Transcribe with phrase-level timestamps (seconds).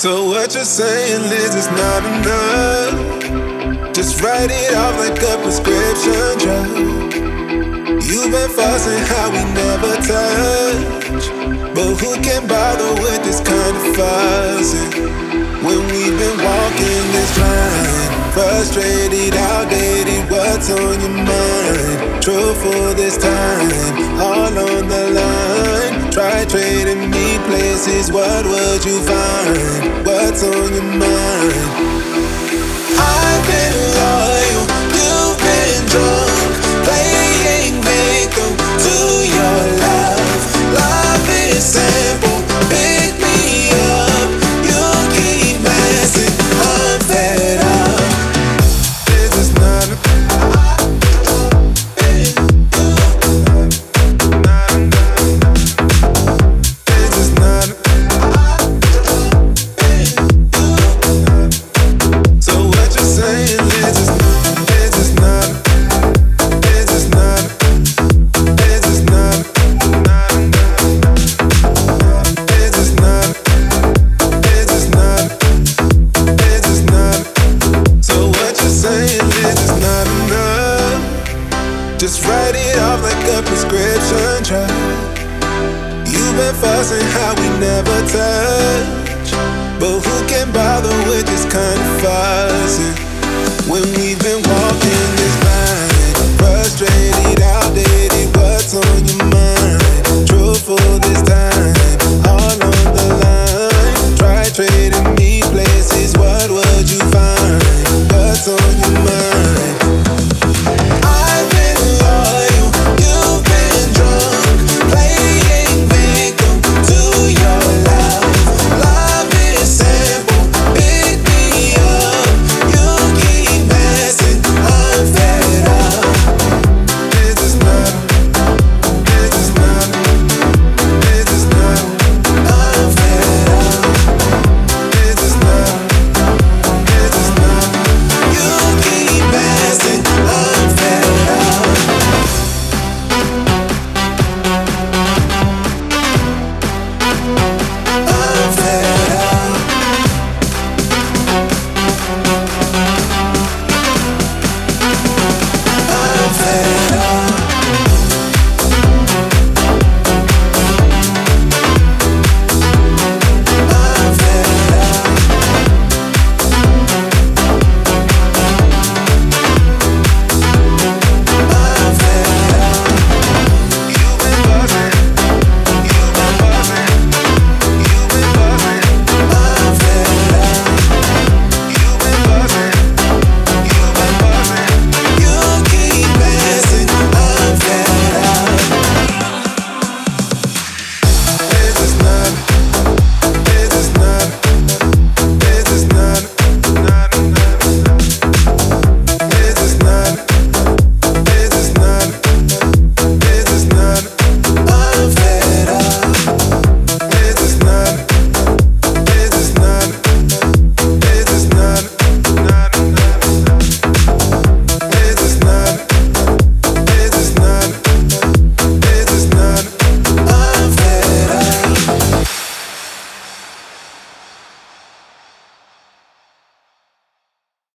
[0.00, 3.92] So what you're saying, Liz, is not enough.
[3.92, 7.12] Just write it off like a prescription drug.
[8.08, 11.28] You've been fussing how we never touch.
[11.76, 15.04] But who can bother with this kind of fussing?
[15.68, 22.22] When we've been walking this line, frustrated, outdated, what's on your mind?
[22.24, 23.68] Truthful this time,
[24.16, 26.10] all on the line.
[26.10, 27.19] Try trading me
[27.82, 30.06] places, what would you find?
[30.06, 31.99] What's on your mind?
[82.00, 84.70] Just write it off like a prescription drug.
[86.08, 89.09] You've been fussing how we never touch.